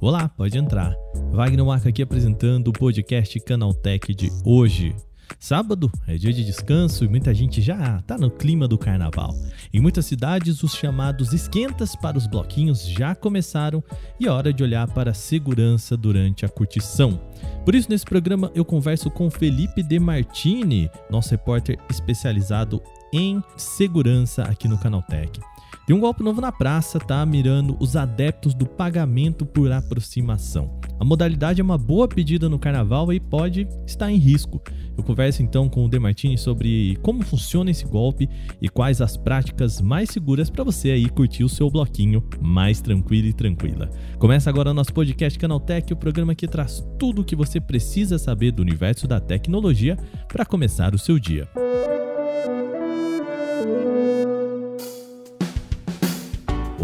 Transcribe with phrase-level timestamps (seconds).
[0.00, 0.94] Olá, pode entrar.
[1.32, 4.94] Wagner Marca aqui apresentando o podcast Canaltech de hoje.
[5.38, 9.34] Sábado é dia de descanso e muita gente já está no clima do carnaval.
[9.72, 13.82] Em muitas cidades, os chamados esquentas para os bloquinhos já começaram
[14.18, 17.20] e é hora de olhar para a segurança durante a curtição.
[17.64, 22.80] Por isso, nesse programa, eu converso com Felipe De Martini, nosso repórter especializado
[23.12, 25.40] em segurança aqui no Canaltech.
[25.86, 27.24] Tem um golpe novo na praça, tá?
[27.24, 30.80] Mirando os adeptos do pagamento por aproximação.
[30.98, 34.60] A modalidade é uma boa pedida no carnaval e pode estar em risco.
[34.98, 38.28] Eu converso então com o Demartini sobre como funciona esse golpe
[38.60, 43.28] e quais as práticas mais seguras para você aí curtir o seu bloquinho mais tranquilo
[43.28, 43.88] e tranquila.
[44.18, 48.18] Começa agora o nosso podcast Canaltech, o programa que traz tudo o que você precisa
[48.18, 49.96] saber do universo da tecnologia
[50.26, 51.48] para começar o seu dia.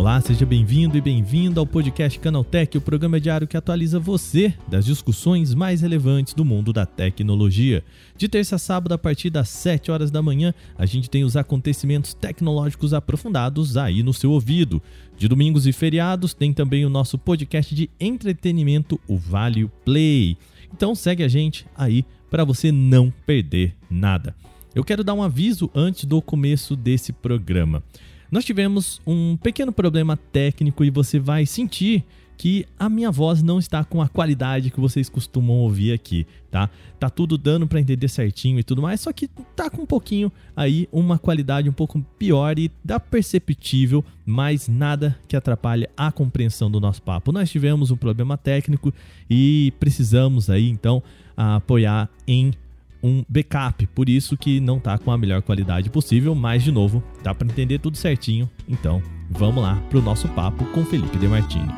[0.02, 4.85] Olá, seja bem-vindo e bem-vinda ao podcast Canaltech, o programa diário que atualiza você das
[4.85, 7.85] discussões mais relevantes do mundo da tecnologia.
[8.16, 11.37] De terça a sábado, a partir das 7 horas da manhã, a gente tem os
[11.37, 14.82] acontecimentos tecnológicos aprofundados aí no seu ouvido.
[15.16, 20.37] De domingos e feriados, tem também o nosso podcast de entretenimento, o Vale Play.
[20.74, 24.35] Então segue a gente aí para você não perder nada.
[24.74, 27.85] Eu quero dar um aviso antes do começo desse programa.
[28.33, 32.02] Nós tivemos um pequeno problema técnico e você vai sentir
[32.38, 36.71] que a minha voz não está com a qualidade que vocês costumam ouvir aqui, tá?
[36.99, 40.33] Tá tudo dando para entender certinho e tudo mais, só que tá com um pouquinho
[40.57, 46.71] aí uma qualidade um pouco pior e dá perceptível, mas nada que atrapalhe a compreensão
[46.71, 47.33] do nosso papo.
[47.33, 48.95] Nós tivemos um problema técnico
[49.29, 51.03] e precisamos aí então
[51.37, 52.55] apoiar em
[53.02, 57.02] um backup, por isso que não tá com a melhor qualidade possível, mas de novo,
[57.22, 58.48] dá para entender tudo certinho.
[58.68, 61.73] Então, vamos lá pro nosso papo com Felipe De Martini.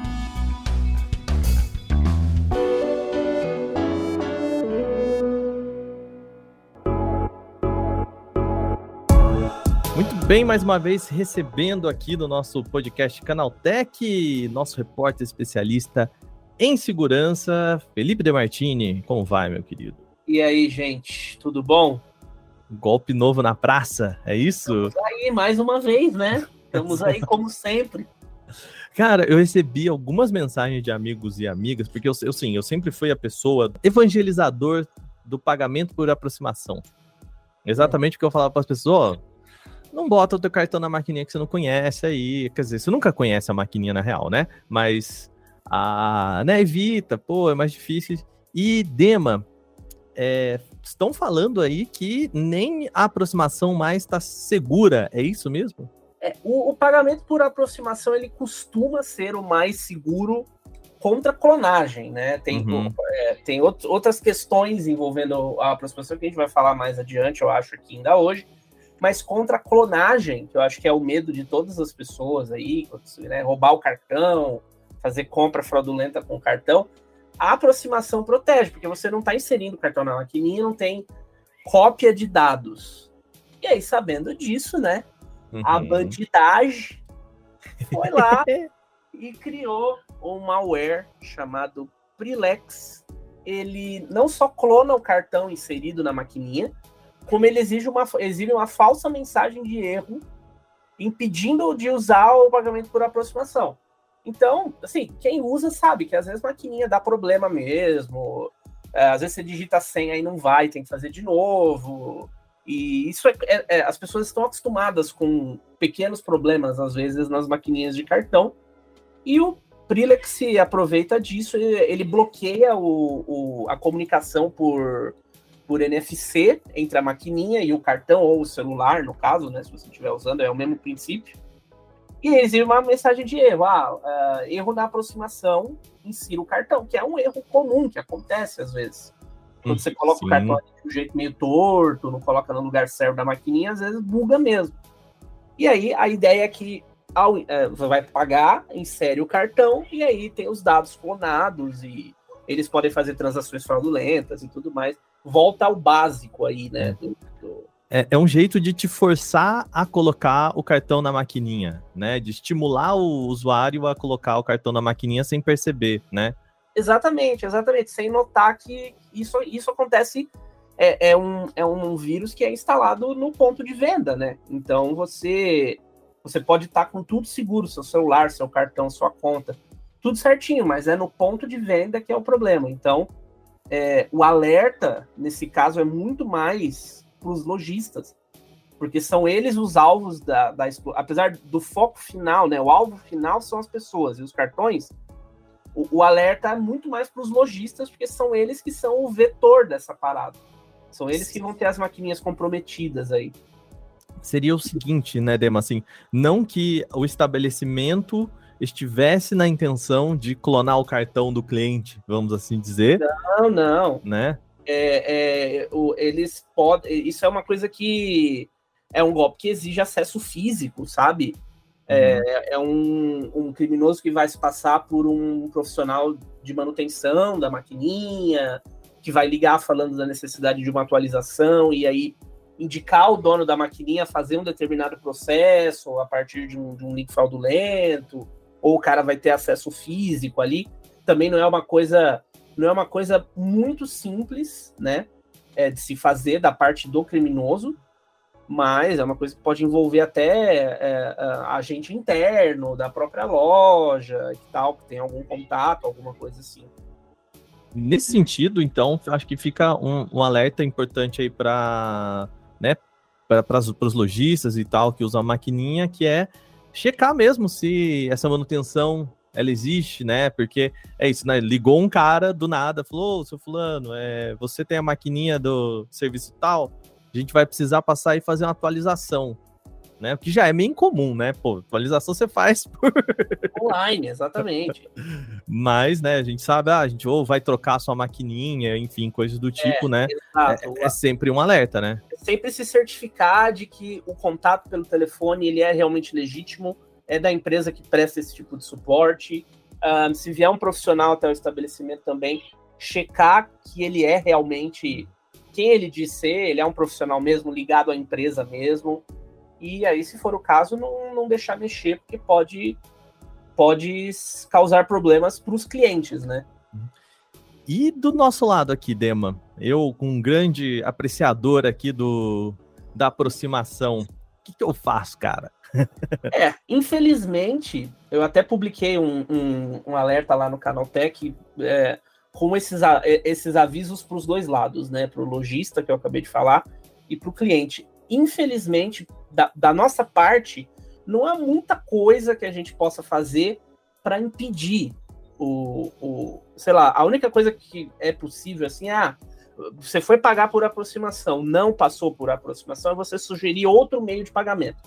[9.96, 16.11] Muito bem, mais uma vez recebendo aqui no nosso podcast Canaltech, nosso repórter especialista
[16.58, 19.02] em segurança, Felipe De Martini.
[19.07, 20.04] Como vai, meu querido?
[20.27, 22.01] E aí, gente, tudo bom?
[22.70, 24.89] Golpe novo na praça, é isso?
[24.89, 26.46] Estamos aí mais uma vez, né?
[26.64, 28.07] Estamos aí como sempre.
[28.95, 32.90] Cara, eu recebi algumas mensagens de amigos e amigas, porque eu, eu sim, eu sempre
[32.90, 34.86] fui a pessoa evangelizador
[35.24, 36.83] do pagamento por aproximação.
[37.67, 39.18] Exatamente o que eu falava para as pessoas,
[39.92, 42.90] não bota o teu cartão na maquininha que você não conhece aí, quer dizer, você
[42.90, 44.46] nunca conhece a maquininha na real, né?
[44.68, 45.30] Mas
[45.64, 48.18] a, né, evita, pô, é mais difícil.
[48.55, 49.46] E Dema,
[50.17, 55.89] é, estão falando aí que nem a aproximação mais está segura, é isso mesmo?
[56.20, 60.47] É, o, o, pagamento por aproximação ele costuma ser o mais seguro
[60.98, 62.39] contra clonagem, né?
[62.39, 62.89] Tem, uhum.
[63.13, 67.42] é, tem out, outras questões envolvendo a aproximação que a gente vai falar mais adiante,
[67.42, 68.46] eu acho, aqui ainda hoje.
[68.98, 72.51] Mas contra a clonagem, que eu acho que é o medo de todas as pessoas
[72.51, 72.89] aí,
[73.19, 74.63] né, roubar o cartão,
[75.02, 76.89] fazer compra fraudulenta com o cartão,
[77.39, 81.06] a aproximação protege, porque você não está inserindo o cartão na maquininha, não tem
[81.64, 83.11] cópia de dados.
[83.62, 85.05] E aí, sabendo disso, né?
[85.52, 85.62] Uhum.
[85.64, 87.02] A bandidagem
[87.92, 88.45] foi lá
[89.12, 93.05] e criou um malware chamado Prilex.
[93.45, 96.72] Ele não só clona o cartão inserido na maquininha,
[97.27, 100.20] como ele exige uma, exibe uma falsa mensagem de erro,
[100.98, 103.77] impedindo de usar o pagamento por aproximação.
[104.24, 108.51] Então, assim, quem usa sabe que às vezes a maquininha dá problema mesmo.
[108.92, 112.30] É, às vezes você digita a senha e não vai, tem que fazer de novo.
[112.67, 117.46] E isso é, é, é, as pessoas estão acostumadas com pequenos problemas, às vezes, nas
[117.46, 118.55] maquininhas de cartão.
[119.27, 125.14] E o Prilex se aproveita disso, ele bloqueia o, o, a comunicação por,
[125.67, 129.62] por NFC entre a maquininha e o cartão, ou o celular, no caso, né?
[129.62, 131.37] Se você estiver usando, é o mesmo princípio.
[132.25, 136.87] E eles viram uma mensagem de erro, ah, uh, erro na aproximação, insira o cartão,
[136.87, 139.12] que é um erro comum que acontece às vezes.
[139.62, 140.25] Quando você coloca Sim.
[140.25, 143.81] o cartão de um jeito meio torto, não coloca no lugar certo da maquininha, às
[143.81, 144.75] vezes buga mesmo.
[145.59, 146.82] E aí a ideia é que
[147.15, 152.15] ao, uh, você vai pagar, insere o cartão e aí tem os dados clonados e
[152.49, 154.97] eles podem fazer transações fraudulentas e tudo mais.
[155.23, 156.88] Volta ao básico aí, né?
[156.88, 156.93] É.
[156.94, 161.81] Do, do, é, é, um jeito de te forçar a colocar o cartão na maquininha,
[161.94, 162.19] né?
[162.19, 166.35] De estimular o usuário a colocar o cartão na maquininha sem perceber, né?
[166.75, 170.29] Exatamente, exatamente, sem notar que isso, isso acontece
[170.76, 174.38] é, é, um, é um vírus que é instalado no ponto de venda, né?
[174.50, 175.79] Então você
[176.25, 179.56] você pode estar tá com tudo seguro, seu celular, seu cartão, sua conta,
[180.00, 182.69] tudo certinho, mas é no ponto de venda que é o problema.
[182.69, 183.06] Então,
[183.70, 188.15] é, o alerta, nesse caso, é muito mais para os lojistas,
[188.79, 192.61] porque são eles os alvos da, da apesar do foco final, né?
[192.61, 194.93] O alvo final são as pessoas e os cartões.
[195.75, 199.09] O, o alerta é muito mais para os lojistas, porque são eles que são o
[199.09, 200.38] vetor dessa parada.
[200.91, 203.32] São eles que vão ter as maquininhas comprometidas aí.
[204.21, 205.82] Seria o seguinte, né, Dema, assim,
[206.12, 208.31] não que o estabelecimento
[208.61, 213.00] estivesse na intenção de clonar o cartão do cliente, vamos assim dizer.
[213.38, 214.00] Não, não.
[214.05, 214.38] Né?
[214.66, 217.06] É, é, eles podem.
[217.06, 218.49] Isso é uma coisa que
[218.93, 221.34] é um golpe que exige acesso físico, sabe?
[221.87, 222.22] É, uhum.
[222.46, 228.62] é um, um, criminoso que vai se passar por um profissional de manutenção da maquininha,
[229.02, 232.16] que vai ligar falando da necessidade de uma atualização e aí
[232.58, 236.84] indicar o dono da maquininha a fazer um determinado processo a partir de um, de
[236.84, 238.26] um link fraudulento,
[238.62, 240.66] ou o cara vai ter acesso físico ali.
[241.05, 242.22] Também não é uma coisa,
[242.56, 245.06] não é uma coisa muito simples, né?
[245.56, 247.76] É, de se fazer da parte do criminoso,
[248.48, 251.16] mas é uma coisa que pode envolver até é,
[251.46, 256.64] agente interno da própria loja e tal, que tem algum contato, alguma coisa assim.
[257.74, 262.28] Nesse sentido, então, acho que fica um, um alerta importante aí para
[262.60, 262.76] né,
[263.26, 266.28] para os lojistas e tal que usam a maquininha, que é
[266.72, 270.31] checar mesmo se essa manutenção ela existe, né?
[270.31, 271.40] Porque é isso, né?
[271.40, 275.86] Ligou um cara do nada, falou: Ô, seu fulano, é, você tem a maquininha do
[275.90, 276.72] serviço tal,
[277.12, 279.36] a gente vai precisar passar e fazer uma atualização.
[280.00, 280.14] Né?
[280.14, 281.32] O que já é meio incomum, né?
[281.32, 282.92] Pô, atualização você faz por...
[283.62, 284.88] online, exatamente.
[285.46, 289.38] Mas, né, a gente sabe, ah, a gente ou vai trocar sua maquininha, enfim, coisas
[289.38, 290.06] do tipo, é, né?
[290.37, 292.02] É, é, sempre um alerta, né?
[292.12, 297.18] É sempre se certificar de que o contato pelo telefone ele é realmente legítimo, é
[297.18, 299.46] da empresa que presta esse tipo de suporte.
[299.82, 302.42] Um, se vier um profissional até o estabelecimento também,
[302.78, 305.08] checar que ele é realmente
[305.52, 309.04] quem ele diz ser, ele é um profissional mesmo, ligado à empresa mesmo.
[309.60, 312.76] E aí, se for o caso, não, não deixar mexer, porque pode,
[313.54, 314.10] pode
[314.50, 316.44] causar problemas para os clientes, né?
[317.66, 322.52] E do nosso lado aqui, Dema, eu, com um grande apreciador aqui do,
[322.94, 324.06] da aproximação, o
[324.44, 325.50] que, que eu faço, cara?
[326.32, 331.99] É, infelizmente, eu até publiquei um, um, um alerta lá no canal Tech é,
[332.32, 332.81] com esses,
[333.25, 335.06] esses avisos para os dois lados, né?
[335.06, 336.65] Para o lojista, que eu acabei de falar,
[337.09, 337.87] e para o cliente.
[338.09, 340.69] Infelizmente, da, da, nossa parte,
[341.06, 343.61] não há muita coisa que a gente possa fazer
[344.03, 344.93] para impedir
[345.38, 346.43] o, o.
[346.56, 349.17] Sei lá, a única coisa que é possível assim, ah,
[349.76, 354.32] você foi pagar por aproximação, não passou por aproximação, é você sugerir outro meio de
[354.32, 354.82] pagamento.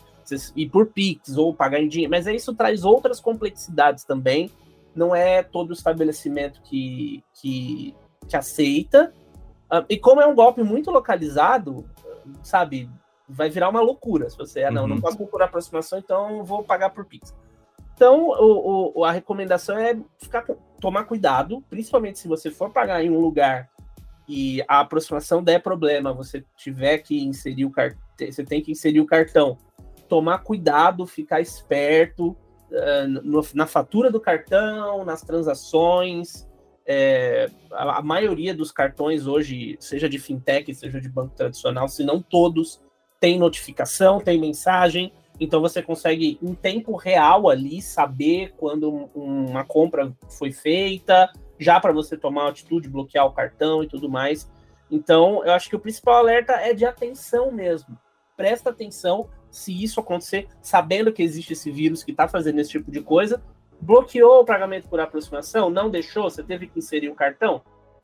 [0.55, 2.11] E por Pix, ou pagar em dinheiro.
[2.11, 4.51] Mas isso traz outras complexidades também
[4.97, 7.95] não é todo estabelecimento que, que,
[8.27, 9.13] que aceita.
[9.71, 11.87] Uh, e como é um golpe muito localizado,
[12.41, 12.89] sabe,
[13.29, 14.29] vai virar uma loucura.
[14.29, 14.87] Se você, ah, não, uhum.
[14.89, 17.33] não posso por aproximação, então vou pagar por Pix.
[17.93, 20.45] Então, o, o, a recomendação é ficar,
[20.79, 23.69] tomar cuidado, principalmente se você for pagar em um lugar
[24.27, 28.99] e a aproximação der problema, você tiver que inserir o cartão, você tem que inserir
[28.99, 29.57] o cartão.
[30.07, 32.35] Tomar cuidado, ficar esperto,
[32.71, 36.47] uh, no, na fatura do cartão, nas transações.
[36.85, 42.03] É, a, a, maioria dos cartões hoje, seja de fintech, seja de banco tradicional, se
[42.03, 42.81] não todos,
[43.19, 45.11] tem notificação, tem mensagem.
[45.39, 51.91] Então você consegue em tempo real ali saber quando uma compra foi feita, já para
[51.91, 54.49] você tomar atitude, bloquear o cartão e tudo mais.
[54.89, 57.97] Então, eu acho que o principal alerta é de atenção mesmo.
[58.35, 62.91] Presta atenção se isso acontecer, sabendo que existe esse vírus que está fazendo esse tipo
[62.91, 63.41] de coisa,
[63.79, 67.61] bloqueou o pagamento por aproximação, não deixou, você teve que inserir o um cartão,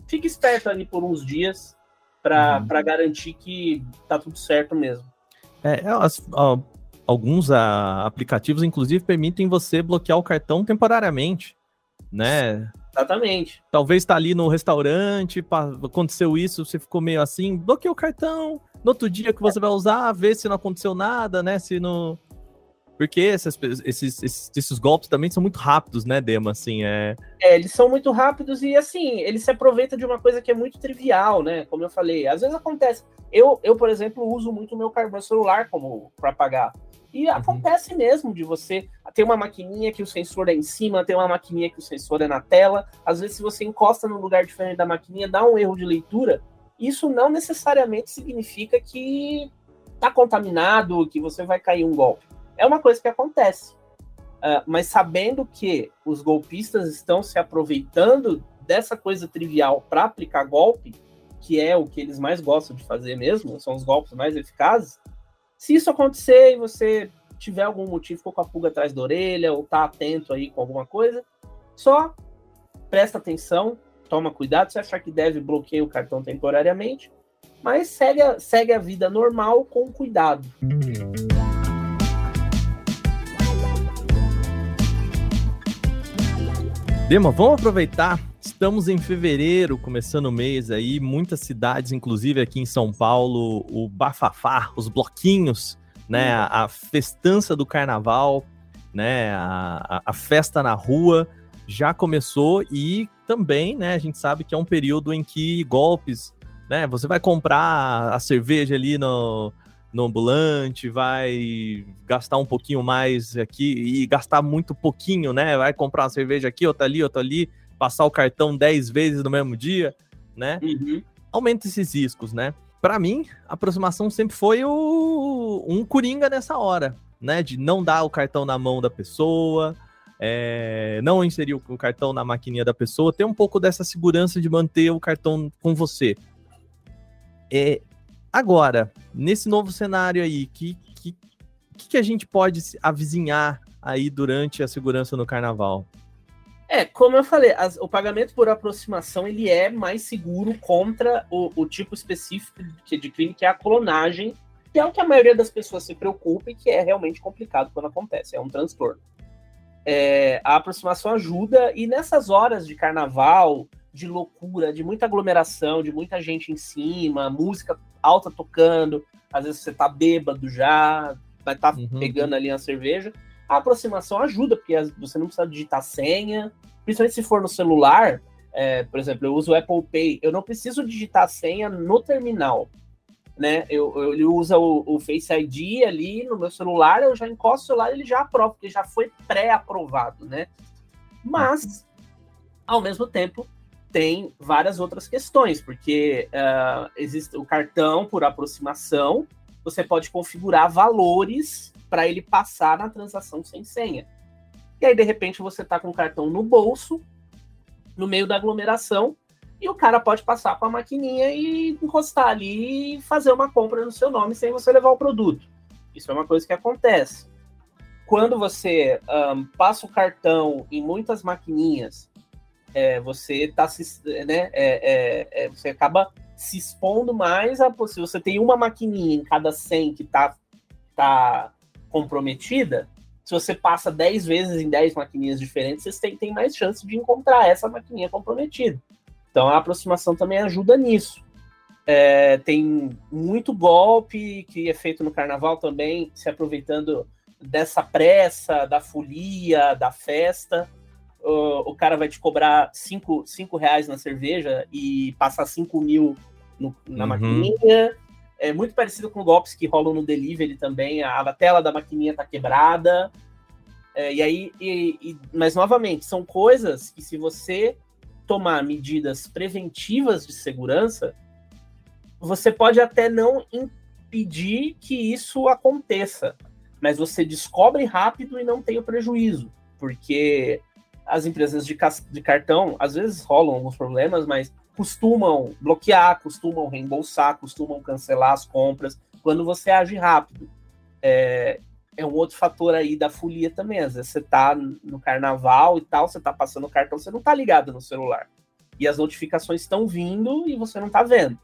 [0.08, 1.76] fique esperto ali por uns dias
[2.22, 2.84] para uhum.
[2.84, 5.04] garantir que tá tudo certo mesmo.
[5.64, 6.60] É, é as, ó,
[7.06, 11.56] alguns a, ah, aplicativos, inclusive, permitem você bloquear o cartão temporariamente,
[12.12, 12.72] né?
[12.96, 13.62] Exatamente.
[13.72, 15.44] Talvez tá ali no restaurante,
[15.84, 19.70] aconteceu isso, você ficou meio assim, bloqueia o cartão, no outro dia que você vai
[19.70, 21.58] usar, ver se não aconteceu nada, né?
[21.58, 22.20] Se não.
[22.98, 26.52] Porque esses, esses, esses, esses, golpes também são muito rápidos, né, Dema?
[26.52, 27.16] Assim, é...
[27.42, 30.54] é, eles são muito rápidos e, assim, eles se aproveitam de uma coisa que é
[30.54, 31.66] muito trivial, né?
[31.66, 33.04] Como eu falei, às vezes acontece.
[33.32, 36.72] Eu, eu por exemplo, uso muito o meu, meu celular como para pagar.
[37.12, 37.36] E uhum.
[37.36, 41.28] acontece mesmo de você ter uma maquininha que o sensor é em cima, tem uma
[41.28, 42.88] maquininha que o sensor é na tela.
[43.06, 46.42] Às vezes, se você encosta num lugar diferente da maquininha, dá um erro de leitura
[46.88, 49.52] isso não necessariamente significa que
[49.94, 52.26] está contaminado, que você vai cair um golpe.
[52.58, 53.74] É uma coisa que acontece.
[54.44, 60.94] Uh, mas sabendo que os golpistas estão se aproveitando dessa coisa trivial para aplicar golpe,
[61.40, 65.00] que é o que eles mais gostam de fazer mesmo, são os golpes mais eficazes.
[65.58, 69.54] Se isso acontecer e você tiver algum motivo, ficou com a pulga atrás da orelha
[69.54, 71.24] ou tá atento aí com alguma coisa,
[71.76, 72.14] só
[72.90, 73.78] presta atenção,
[74.14, 77.12] toma cuidado, se achar que deve bloquear o cartão temporariamente,
[77.64, 80.48] mas segue a, segue a vida normal com cuidado.
[87.10, 88.20] Dema, vamos aproveitar.
[88.40, 93.90] Estamos em fevereiro, começando o mês aí, muitas cidades, inclusive aqui em São Paulo, o
[93.90, 95.76] bafafá, os bloquinhos,
[96.08, 98.46] né, a, a festança do carnaval,
[98.94, 101.28] né, a, a, festa na rua
[101.68, 106.34] já começou e também, né, a gente sabe que é um período em que golpes,
[106.70, 109.54] né, você vai comprar a cerveja ali no,
[109.94, 115.56] no ambulante, vai gastar um pouquinho mais aqui e gastar muito pouquinho, né?
[115.56, 119.30] Vai comprar uma cerveja aqui, outra ali, outra ali, passar o cartão 10 vezes no
[119.30, 119.96] mesmo dia,
[120.36, 120.60] né?
[120.64, 121.04] Uhum.
[121.32, 122.54] Aumenta esses riscos, né?
[122.82, 127.44] Para mim, a aproximação sempre foi o, um coringa nessa hora, né?
[127.44, 129.76] De não dar o cartão na mão da pessoa,
[130.26, 134.50] é, não inserir o cartão na maquininha da pessoa, ter um pouco dessa segurança de
[134.50, 136.16] manter o cartão com você.
[137.52, 137.82] É,
[138.34, 141.16] Agora, nesse novo cenário aí, que, que,
[141.78, 145.86] que a gente pode avizinhar aí durante a segurança no carnaval?
[146.68, 151.52] É, como eu falei, as, o pagamento por aproximação ele é mais seguro contra o,
[151.56, 154.34] o tipo específico de, de, crime, que é a clonagem,
[154.72, 157.70] que é o que a maioria das pessoas se preocupa e que é realmente complicado
[157.72, 159.00] quando acontece, é um transtorno.
[159.86, 165.92] É, a aproximação ajuda, e nessas horas de carnaval, de loucura, de muita aglomeração, de
[165.92, 171.74] muita gente em cima, música alta tocando, às vezes você tá bêbado já, vai estar
[171.74, 172.00] tá uhum.
[172.00, 173.14] pegando ali a cerveja.
[173.48, 176.52] A aproximação ajuda, porque você não precisa digitar senha,
[176.86, 178.22] principalmente se for no celular.
[178.54, 182.02] É, por exemplo, eu uso o Apple Pay, eu não preciso digitar a senha no
[182.02, 182.70] terminal.
[183.38, 183.66] Né?
[183.70, 187.64] Eu, eu, ele usa o, o, Face ID ali no meu celular, eu já encosto
[187.64, 190.48] o celular ele já aprova, porque já foi pré-aprovado, né?
[191.24, 191.88] Mas,
[192.68, 193.48] ao mesmo tempo,
[193.92, 199.28] tem várias outras questões, porque uh, existe o cartão por aproximação,
[199.64, 204.08] você pode configurar valores para ele passar na transação sem senha.
[204.82, 207.02] E aí, de repente, você está com o cartão no bolso,
[207.96, 209.16] no meio da aglomeração,
[209.64, 213.86] e o cara pode passar com a maquininha e encostar ali e fazer uma compra
[213.86, 215.48] no seu nome sem você levar o produto.
[215.96, 217.32] Isso é uma coisa que acontece.
[218.06, 219.00] Quando você
[219.34, 222.12] um, passa o cartão em muitas maquininhas
[222.74, 228.02] é, você tá se, né, é, é, é, você acaba se expondo mais a se
[228.02, 230.36] você tem uma maquininha em cada 100 que tá,
[230.96, 231.54] tá
[231.90, 232.90] comprometida,
[233.24, 236.98] se você passa 10 vezes em 10 maquininhas diferentes, você tem, tem mais chance de
[236.98, 238.82] encontrar essa maquininha comprometida.
[239.34, 241.24] Então a aproximação também ajuda nisso.
[241.86, 247.06] É, tem muito golpe que é feito no carnaval também, se aproveitando
[247.42, 250.70] dessa pressa, da folia, da festa
[251.24, 253.26] o, o cara vai te cobrar 5
[253.58, 256.16] reais na cerveja e passar 5 mil
[256.60, 257.10] no, na uhum.
[257.10, 257.96] maquininha.
[258.38, 261.02] É muito parecido com golpes que rolam no delivery também.
[261.02, 263.10] A, a tela da maquininha tá quebrada.
[263.96, 267.78] É, e aí, e, e, mas novamente, são coisas que se você
[268.26, 271.16] tomar medidas preventivas de segurança,
[272.20, 276.36] você pode até não impedir que isso aconteça,
[276.82, 280.62] mas você descobre rápido e não tem o prejuízo, porque
[281.06, 281.78] as empresas de,
[282.12, 288.46] de cartão, às vezes rolam alguns problemas, mas costumam bloquear, costumam reembolsar, costumam cancelar as
[288.46, 290.50] compras quando você age rápido.
[291.02, 291.60] É,
[291.98, 293.80] é um outro fator aí da folia também.
[293.80, 297.22] Às vezes você tá no carnaval e tal, você tá passando o cartão, você não
[297.22, 298.28] tá ligado no celular.
[298.80, 301.38] E as notificações estão vindo e você não tá vendo.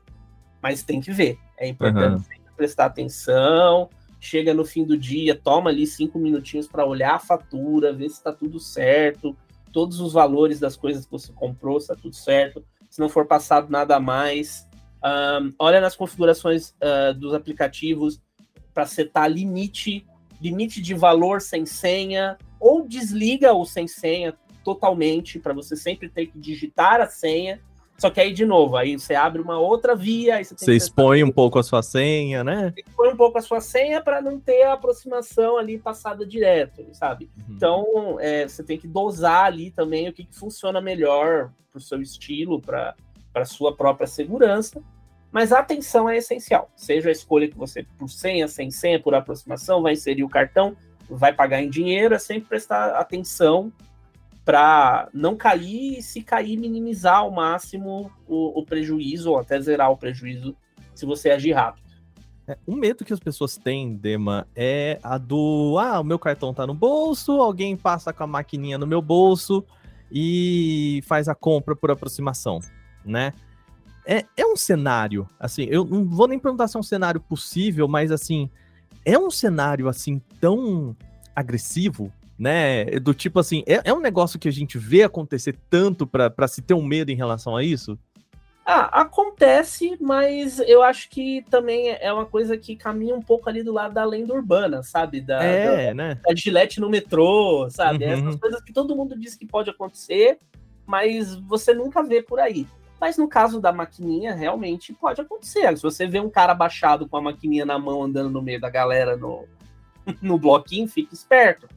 [0.61, 1.37] Mas tem que ver.
[1.57, 2.53] É importante uhum.
[2.55, 3.89] prestar atenção.
[4.19, 8.15] Chega no fim do dia, toma ali cinco minutinhos para olhar a fatura, ver se
[8.15, 9.35] está tudo certo,
[9.71, 12.65] todos os valores das coisas que você comprou, está tudo certo.
[12.89, 14.67] Se não for passado nada mais,
[15.03, 18.21] um, olha nas configurações uh, dos aplicativos
[18.73, 20.05] para setar limite,
[20.41, 26.27] limite de valor sem senha, ou desliga o sem senha totalmente para você sempre ter
[26.27, 27.59] que digitar a senha
[27.99, 30.37] só que aí, de novo, aí você abre uma outra via.
[30.37, 32.73] Aí você, você expõe um pouco a sua senha, né?
[32.73, 36.85] Você expõe um pouco a sua senha para não ter a aproximação ali passada direto,
[36.93, 37.29] sabe?
[37.37, 37.55] Uhum.
[37.55, 41.81] Então, é, você tem que dosar ali também o que, que funciona melhor para o
[41.81, 42.95] seu estilo, para
[43.33, 44.81] a sua própria segurança.
[45.31, 46.71] Mas a atenção é essencial.
[46.75, 50.75] Seja a escolha que você, por senha, sem senha, por aproximação, vai inserir o cartão,
[51.09, 53.71] vai pagar em dinheiro, é sempre prestar atenção
[54.43, 59.91] para não cair e, se cair, minimizar ao máximo o, o, prejuízo, ou até zerar
[59.91, 60.55] o prejuízo,
[60.95, 61.87] se você agir rápido.
[62.47, 66.51] É, um medo que as pessoas têm, Dema, é a do ah, o meu cartão
[66.51, 69.63] tá no bolso, alguém passa com a maquininha no meu bolso
[70.11, 72.59] e faz a compra por aproximação,
[73.05, 73.33] né?
[74.11, 77.87] É, é um cenário, assim, eu não vou nem perguntar se é um cenário possível,
[77.87, 78.49] mas assim,
[79.05, 80.97] é um cenário assim tão
[81.35, 82.85] agressivo, né?
[82.85, 86.59] Do tipo assim, é, é um negócio que a gente vê acontecer tanto para se
[86.59, 87.99] ter um medo em relação a isso?
[88.65, 93.61] Ah, acontece, mas eu acho que também é uma coisa que caminha um pouco ali
[93.61, 95.21] do lado da lenda urbana, sabe?
[95.21, 96.21] Da, é, da, né?
[96.27, 98.05] da gilete no metrô, sabe?
[98.05, 98.11] Uhum.
[98.11, 100.39] Essas coisas que todo mundo diz que pode acontecer,
[100.83, 102.65] mas você nunca vê por aí.
[102.99, 105.75] Mas no caso da maquininha, realmente pode acontecer.
[105.77, 108.69] Se você vê um cara baixado com a maquininha na mão andando no meio da
[108.69, 109.45] galera no,
[110.21, 111.67] no bloquinho, fique esperto.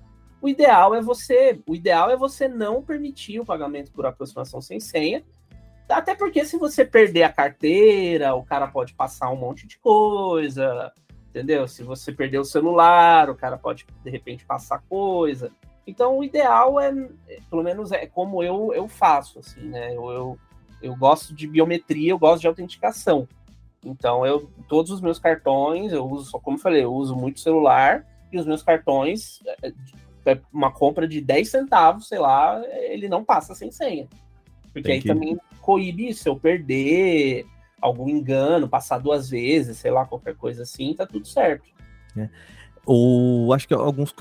[0.40, 4.80] O ideal é você, o ideal é você não permitir o pagamento por aproximação sem
[4.80, 5.22] senha
[5.92, 10.92] até porque se você perder a carteira, o cara pode passar um monte de coisa,
[11.28, 11.68] entendeu?
[11.68, 15.50] Se você perder o celular, o cara pode de repente passar coisa.
[15.86, 16.92] Então o ideal é,
[17.50, 19.94] pelo menos é como eu, eu faço, assim, né?
[19.94, 20.38] Eu, eu,
[20.82, 23.28] eu gosto de biometria, eu gosto de autenticação.
[23.84, 28.06] Então eu todos os meus cartões, eu uso, como eu falei, eu uso muito celular
[28.32, 29.72] e os meus cartões, é,
[30.26, 34.08] é, uma compra de 10 centavos, sei lá, ele não passa sem senha.
[34.72, 35.08] Porque Tem aí que...
[35.08, 37.44] também coíbe se eu perder
[37.80, 41.68] algum engano, passar duas vezes, sei lá, qualquer coisa assim, tá tudo certo.
[42.16, 42.28] É.
[42.86, 44.12] O, acho que alguns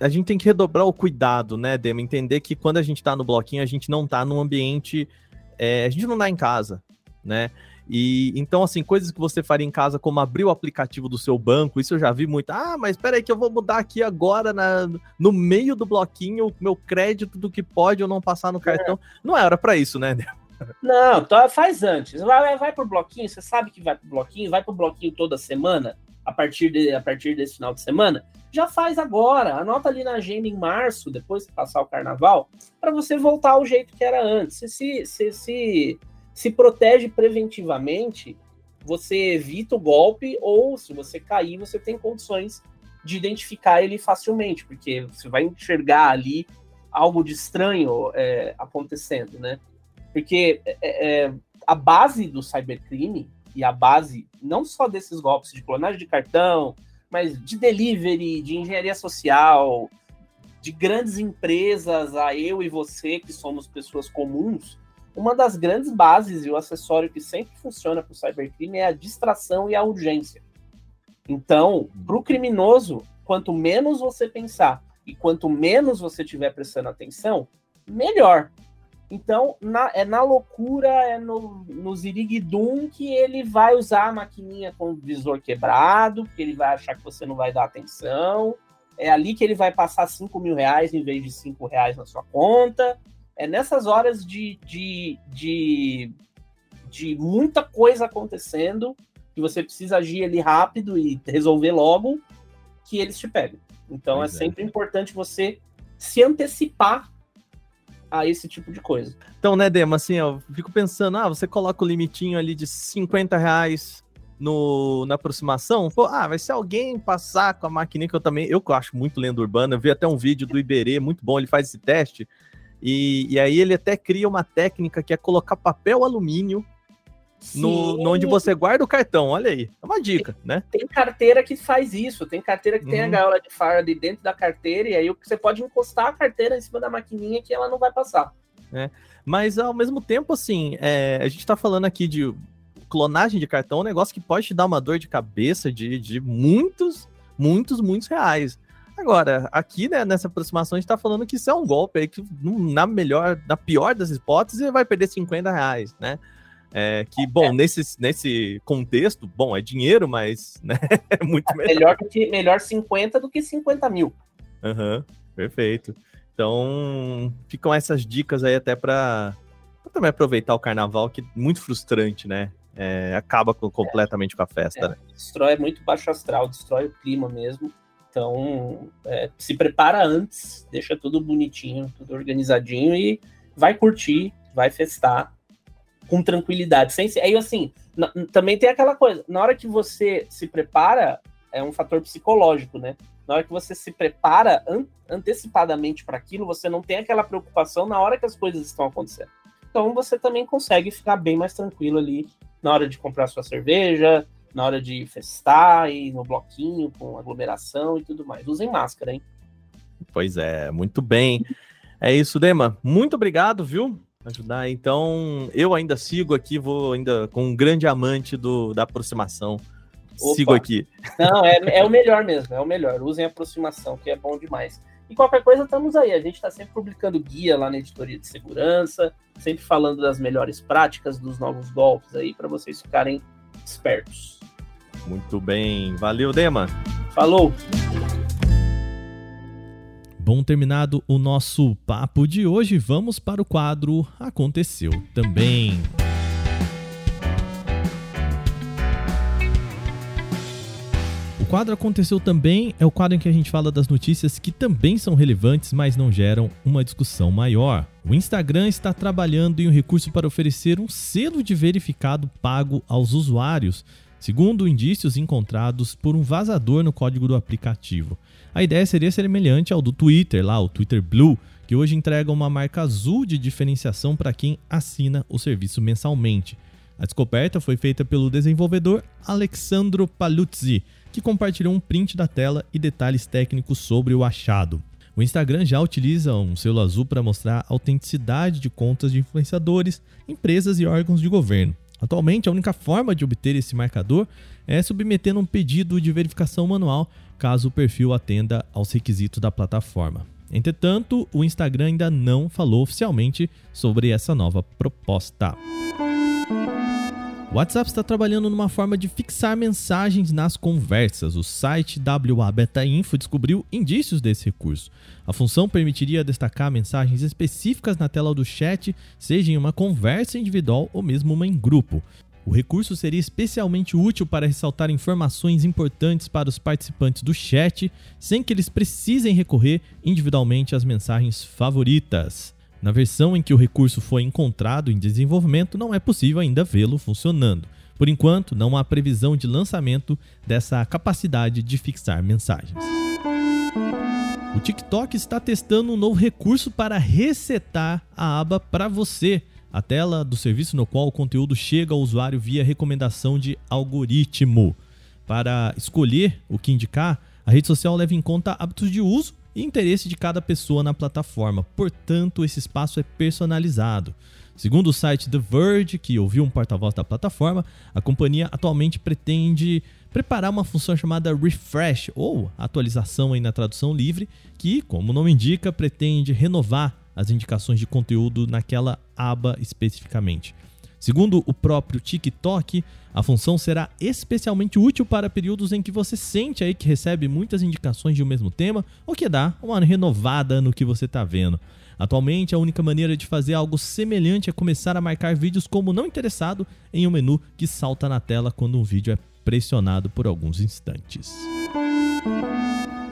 [0.00, 2.00] a gente tem que redobrar o cuidado, né, Dema?
[2.00, 5.08] Entender que quando a gente tá no bloquinho, a gente não tá num ambiente.
[5.58, 6.82] É, a gente não tá em casa,
[7.24, 7.50] né?
[7.88, 11.38] E então, assim, coisas que você faria em casa, como abrir o aplicativo do seu
[11.38, 12.50] banco, isso eu já vi muito.
[12.50, 14.86] Ah, mas espera aí que eu vou mudar aqui agora na,
[15.18, 18.98] no meio do bloquinho o meu crédito do que pode ou não passar no cartão.
[19.02, 19.18] É.
[19.24, 20.16] Não era para isso, né?
[20.82, 22.20] Não, tá, faz antes.
[22.20, 25.96] Vai, vai pro bloquinho, você sabe que vai pro bloquinho, vai pro bloquinho toda semana,
[26.28, 28.22] a partir, de, a partir desse final de semana.
[28.52, 32.90] Já faz agora, anota ali na agenda em março, depois que passar o carnaval, para
[32.90, 34.58] você voltar ao jeito que era antes.
[34.58, 35.98] Você se, se, se,
[36.34, 38.36] se protege preventivamente,
[38.84, 42.62] você evita o golpe, ou se você cair, você tem condições
[43.02, 46.46] de identificar ele facilmente, porque você vai enxergar ali
[46.92, 49.58] algo de estranho é, acontecendo, né?
[50.12, 51.32] Porque é, é,
[51.66, 56.76] a base do cybercrime e a base não só desses golpes de clonagem de cartão,
[57.10, 59.90] mas de delivery, de engenharia social,
[60.62, 64.78] de grandes empresas, a eu e você, que somos pessoas comuns,
[65.12, 68.92] uma das grandes bases e o acessório que sempre funciona para o cybercrime é a
[68.92, 70.40] distração e a urgência.
[71.28, 77.48] Então, para o criminoso, quanto menos você pensar e quanto menos você estiver prestando atenção,
[77.90, 78.52] melhor.
[79.10, 84.74] Então, na, é na loucura, é no, no ziriguidum que ele vai usar a maquininha
[84.76, 88.54] com o visor quebrado, porque ele vai achar que você não vai dar atenção.
[88.98, 92.04] É ali que ele vai passar 5 mil reais em vez de 5 reais na
[92.04, 92.98] sua conta.
[93.34, 96.12] É nessas horas de, de, de,
[96.90, 98.94] de muita coisa acontecendo,
[99.34, 102.20] que você precisa agir ali rápido e resolver logo,
[102.84, 103.60] que eles te pegam.
[103.88, 105.58] Então, é, é sempre importante você
[105.96, 107.10] se antecipar
[108.10, 109.16] a esse tipo de coisa.
[109.38, 113.36] Então, né, Dema, assim, eu fico pensando, ah, você coloca o limitinho ali de 50
[113.36, 114.02] reais
[114.38, 118.46] no, na aproximação, pô, ah, vai ser alguém passar com a maquininha que eu também,
[118.46, 121.46] eu acho muito lenda urbana, eu vi até um vídeo do Iberê, muito bom, ele
[121.46, 122.28] faz esse teste,
[122.80, 126.64] e, e aí ele até cria uma técnica que é colocar papel alumínio
[127.54, 129.70] no, no, onde você guarda o cartão, olha aí.
[129.82, 130.62] É uma dica, tem, né?
[130.70, 132.90] Tem carteira que faz isso, tem carteira que uhum.
[132.90, 133.10] tem a uhum.
[133.10, 136.80] gaiola de Faraday dentro da carteira, e aí você pode encostar a carteira em cima
[136.80, 138.32] da maquininha que ela não vai passar.
[138.72, 138.90] É.
[139.24, 142.34] Mas ao mesmo tempo, assim, é, a gente tá falando aqui de
[142.88, 146.20] clonagem de cartão, um negócio que pode te dar uma dor de cabeça de, de
[146.20, 148.58] muitos, muitos, muitos reais.
[148.96, 152.08] Agora, aqui né, nessa aproximação, a gente tá falando que isso é um golpe aí
[152.08, 156.18] que, na melhor, na pior das hipóteses, vai perder 50 reais, né?
[156.72, 157.52] É, que, bom, é.
[157.52, 160.78] nesse, nesse contexto, bom, é dinheiro, mas né,
[161.08, 161.74] é muito melhor.
[161.74, 164.12] Melhor, que, melhor 50 do que 50 mil.
[164.62, 165.02] Uhum,
[165.34, 165.94] perfeito.
[166.34, 169.34] Então, ficam essas dicas aí até para
[169.92, 172.52] também aproveitar o carnaval, que é muito frustrante, né?
[172.76, 174.96] É, acaba com, completamente é, com a festa, é, né?
[175.12, 177.72] Destrói muito baixo astral, destrói o clima mesmo.
[178.10, 183.20] Então, é, se prepara antes, deixa tudo bonitinho, tudo organizadinho e
[183.56, 185.32] vai curtir, vai festar
[186.08, 186.92] com tranquilidade.
[186.92, 187.72] Sem, aí, assim,
[188.32, 191.20] também tem aquela coisa, na hora que você se prepara,
[191.52, 192.96] é um fator psicológico, né?
[193.26, 197.86] Na hora que você se prepara an antecipadamente para aquilo, você não tem aquela preocupação
[197.86, 199.30] na hora que as coisas estão acontecendo.
[199.70, 202.28] Então você também consegue ficar bem mais tranquilo ali
[202.62, 207.96] na hora de comprar sua cerveja, na hora de festar e no bloquinho com aglomeração
[207.96, 208.46] e tudo mais.
[208.46, 209.22] Usem máscara, hein?
[210.12, 211.44] Pois é, muito bem.
[212.00, 212.76] É isso, Dema.
[212.82, 213.98] Muito obrigado, viu?
[214.28, 214.68] Ajudar.
[214.68, 219.56] Então, eu ainda sigo aqui, vou ainda com um grande amante do, da aproximação.
[220.20, 220.34] Opa.
[220.34, 220.86] Sigo aqui.
[221.18, 223.00] Não, é, é o melhor mesmo, é o melhor.
[223.02, 224.80] Usem a aproximação, que é bom demais.
[225.08, 226.12] E qualquer coisa, estamos aí.
[226.12, 230.60] A gente está sempre publicando guia lá na editoria de segurança, sempre falando das melhores
[230.60, 233.22] práticas, dos novos golpes aí, para vocês ficarem
[233.64, 234.38] espertos.
[235.06, 235.96] Muito bem.
[235.96, 236.66] Valeu, Dema.
[237.14, 237.52] Falou.
[240.28, 245.80] Bom, terminado o nosso papo de hoje, vamos para o quadro Aconteceu Também.
[251.48, 254.98] quadro Aconteceu Também é o quadro em que a gente fala das notícias que também
[254.98, 257.86] são relevantes, mas não geram uma discussão maior.
[258.04, 263.14] O Instagram está trabalhando em um recurso para oferecer um selo de verificado pago aos
[263.14, 263.82] usuários,
[264.20, 268.18] segundo indícios encontrados por um vazador no código do aplicativo.
[268.54, 272.48] A ideia seria semelhante ao do Twitter, lá, o Twitter Blue, que hoje entrega uma
[272.48, 276.56] marca azul de diferenciação para quem assina o serviço mensalmente.
[276.98, 280.82] A descoberta foi feita pelo desenvolvedor Alexandro Paluzzi,
[281.12, 284.82] que compartilhou um print da tela e detalhes técnicos sobre o achado.
[285.14, 290.00] O Instagram já utiliza um selo azul para mostrar a autenticidade de contas de influenciadores,
[290.26, 291.76] empresas e órgãos de governo.
[292.00, 294.26] Atualmente, a única forma de obter esse marcador
[294.66, 300.26] é submetendo um pedido de verificação manual, caso o perfil atenda aos requisitos da plataforma.
[300.50, 305.54] Entretanto, o Instagram ainda não falou oficialmente sobre essa nova proposta.
[307.50, 311.34] O WhatsApp está trabalhando numa forma de fixar mensagens nas conversas.
[311.34, 314.90] O site WA Beta Info descobriu indícios desse recurso.
[315.26, 320.90] A função permitiria destacar mensagens específicas na tela do chat, seja em uma conversa individual
[320.92, 322.02] ou mesmo uma em grupo.
[322.48, 328.42] O recurso seria especialmente útil para ressaltar informações importantes para os participantes do chat, sem
[328.42, 332.54] que eles precisem recorrer individualmente às mensagens favoritas.
[332.80, 336.96] Na versão em que o recurso foi encontrado em desenvolvimento, não é possível ainda vê-lo
[336.96, 337.68] funcionando.
[337.98, 342.72] Por enquanto, não há previsão de lançamento dessa capacidade de fixar mensagens.
[344.56, 350.24] O TikTok está testando um novo recurso para resetar a aba para você, a tela
[350.24, 354.74] do serviço no qual o conteúdo chega ao usuário via recomendação de algoritmo.
[355.26, 359.62] Para escolher o que indicar, a rede social leva em conta hábitos de uso e
[359.62, 361.64] interesse de cada pessoa na plataforma.
[361.76, 364.14] Portanto, esse espaço é personalizado.
[364.56, 369.82] Segundo o site The Verge, que ouviu um porta-voz da plataforma, a companhia atualmente pretende
[370.12, 375.30] preparar uma função chamada Refresh, ou atualização aí na tradução livre, que, como o nome
[375.30, 380.54] indica, pretende renovar as indicações de conteúdo naquela aba especificamente.
[381.00, 386.62] Segundo o próprio TikTok, a função será especialmente útil para períodos em que você sente
[386.62, 390.72] aí que recebe muitas indicações de um mesmo tema ou que dá uma renovada no
[390.72, 391.58] que você está vendo.
[391.98, 396.06] Atualmente, a única maneira de fazer algo semelhante é começar a marcar vídeos como não
[396.06, 400.60] interessado em um menu que salta na tela quando um vídeo é pressionado por alguns
[400.60, 401.34] instantes.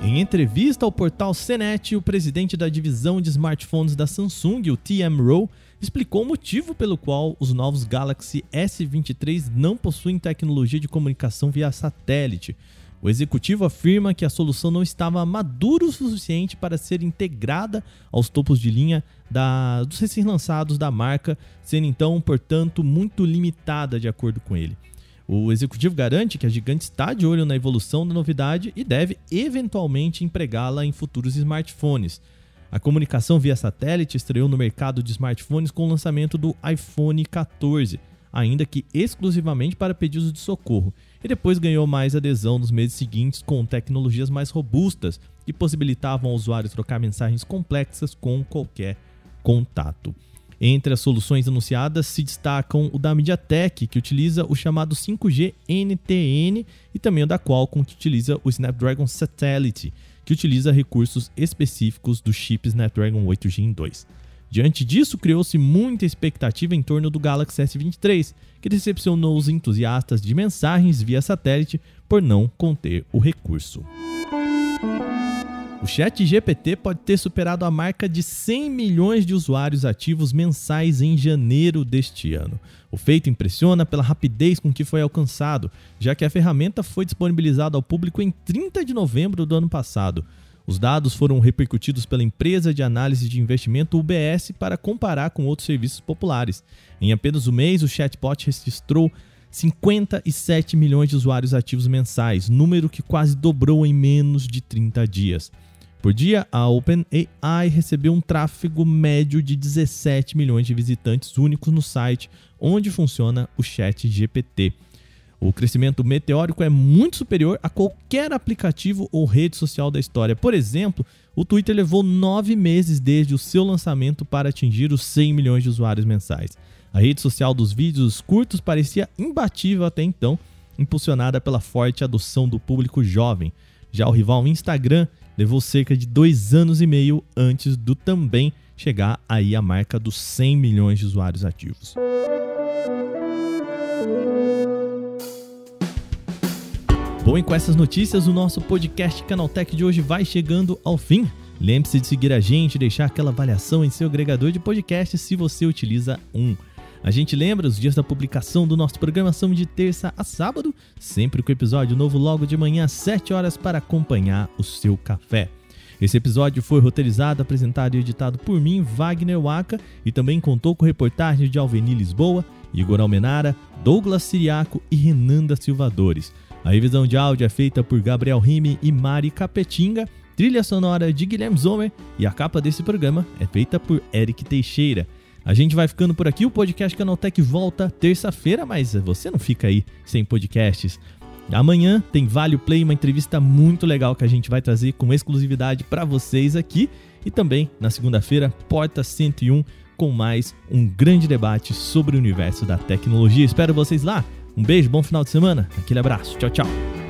[0.06, 5.20] Em entrevista ao portal CNET, o presidente da divisão de smartphones da Samsung, o TM
[5.20, 5.48] Rowe,
[5.80, 11.72] explicou o motivo pelo qual os novos Galaxy S23 não possuem tecnologia de comunicação via
[11.72, 12.56] satélite.
[13.02, 18.28] O executivo afirma que a solução não estava madura o suficiente para ser integrada aos
[18.28, 24.38] topos de linha da, dos recém-lançados da marca, sendo então, portanto, muito limitada, de acordo
[24.38, 24.78] com ele.
[25.28, 29.18] O executivo garante que a gigante está de olho na evolução da novidade e deve
[29.30, 32.20] eventualmente empregá-la em futuros smartphones.
[32.70, 37.98] A comunicação via satélite estreou no mercado de smartphones com o lançamento do iPhone 14,
[38.32, 43.42] ainda que exclusivamente para pedidos de socorro, e depois ganhou mais adesão nos meses seguintes
[43.42, 48.96] com tecnologias mais robustas que possibilitavam ao usuário trocar mensagens complexas com qualquer
[49.42, 50.14] contato.
[50.60, 56.64] Entre as soluções anunciadas se destacam o da MediaTek, que utiliza o chamado 5G NTN,
[56.94, 59.92] e também o da Qualcomm, que utiliza o Snapdragon Satellite,
[60.24, 64.06] que utiliza recursos específicos do chip Snapdragon 8 Gen 2.
[64.50, 70.34] Diante disso, criou-se muita expectativa em torno do Galaxy S23, que decepcionou os entusiastas de
[70.34, 73.84] mensagens via satélite por não conter o recurso.
[75.82, 81.02] O Chat GPT pode ter superado a marca de 100 milhões de usuários ativos mensais
[81.02, 82.58] em janeiro deste ano.
[82.90, 87.76] O feito impressiona pela rapidez com que foi alcançado, já que a ferramenta foi disponibilizada
[87.76, 90.24] ao público em 30 de novembro do ano passado.
[90.66, 95.66] Os dados foram repercutidos pela empresa de análise de investimento UBS para comparar com outros
[95.66, 96.64] serviços populares.
[97.00, 99.12] Em apenas um mês, o chatbot registrou
[99.50, 105.52] 57 milhões de usuários ativos mensais, número que quase dobrou em menos de 30 dias.
[106.00, 111.82] Por dia, a OpenAI recebeu um tráfego médio de 17 milhões de visitantes únicos no
[111.82, 112.30] site
[112.60, 114.72] onde funciona o Chat GPT.
[115.38, 120.34] O crescimento meteórico é muito superior a qualquer aplicativo ou rede social da história.
[120.34, 121.04] Por exemplo,
[121.34, 125.68] o Twitter levou nove meses desde o seu lançamento para atingir os 100 milhões de
[125.68, 126.56] usuários mensais.
[126.92, 130.38] A rede social dos vídeos curtos parecia imbatível até então,
[130.78, 133.52] impulsionada pela forte adoção do público jovem.
[133.92, 139.20] Já o rival Instagram levou cerca de dois anos e meio antes do também chegar
[139.28, 141.94] aí a marca dos 100 milhões de usuários ativos.
[147.24, 151.28] Bom, e com essas notícias, o nosso podcast Canaltech de hoje vai chegando ao fim.
[151.60, 155.66] Lembre-se de seguir a gente deixar aquela avaliação em seu agregador de podcast se você
[155.66, 156.54] utiliza um.
[157.06, 160.74] A gente lembra, os dias da publicação do nosso programa são de terça a sábado,
[160.98, 165.48] sempre com episódio novo logo de manhã às 7 horas para acompanhar o seu café.
[166.00, 170.84] Esse episódio foi roteirizado, apresentado e editado por mim, Wagner Waka, e também contou com
[170.84, 176.32] reportagens de Alveni Lisboa, Igor Almenara, Douglas Siriaco e Renanda Silvadores.
[176.64, 181.24] A revisão de áudio é feita por Gabriel Rime e Mari Capetinga, trilha sonora de
[181.24, 185.06] Guilherme Zomer e a capa desse programa é feita por Eric Teixeira.
[185.46, 189.68] A gente vai ficando por aqui, o podcast Canaltech volta terça-feira, mas você não fica
[189.68, 190.98] aí sem podcasts.
[191.52, 195.84] Amanhã tem Vale Play, uma entrevista muito legal que a gente vai trazer com exclusividade
[195.84, 196.90] para vocês aqui.
[197.24, 199.62] E também na segunda-feira, Porta 101,
[199.96, 203.44] com mais um grande debate sobre o universo da tecnologia.
[203.44, 204.24] Espero vocês lá.
[204.56, 205.68] Um beijo, bom final de semana.
[205.78, 206.36] Aquele abraço.
[206.38, 207.05] Tchau, tchau.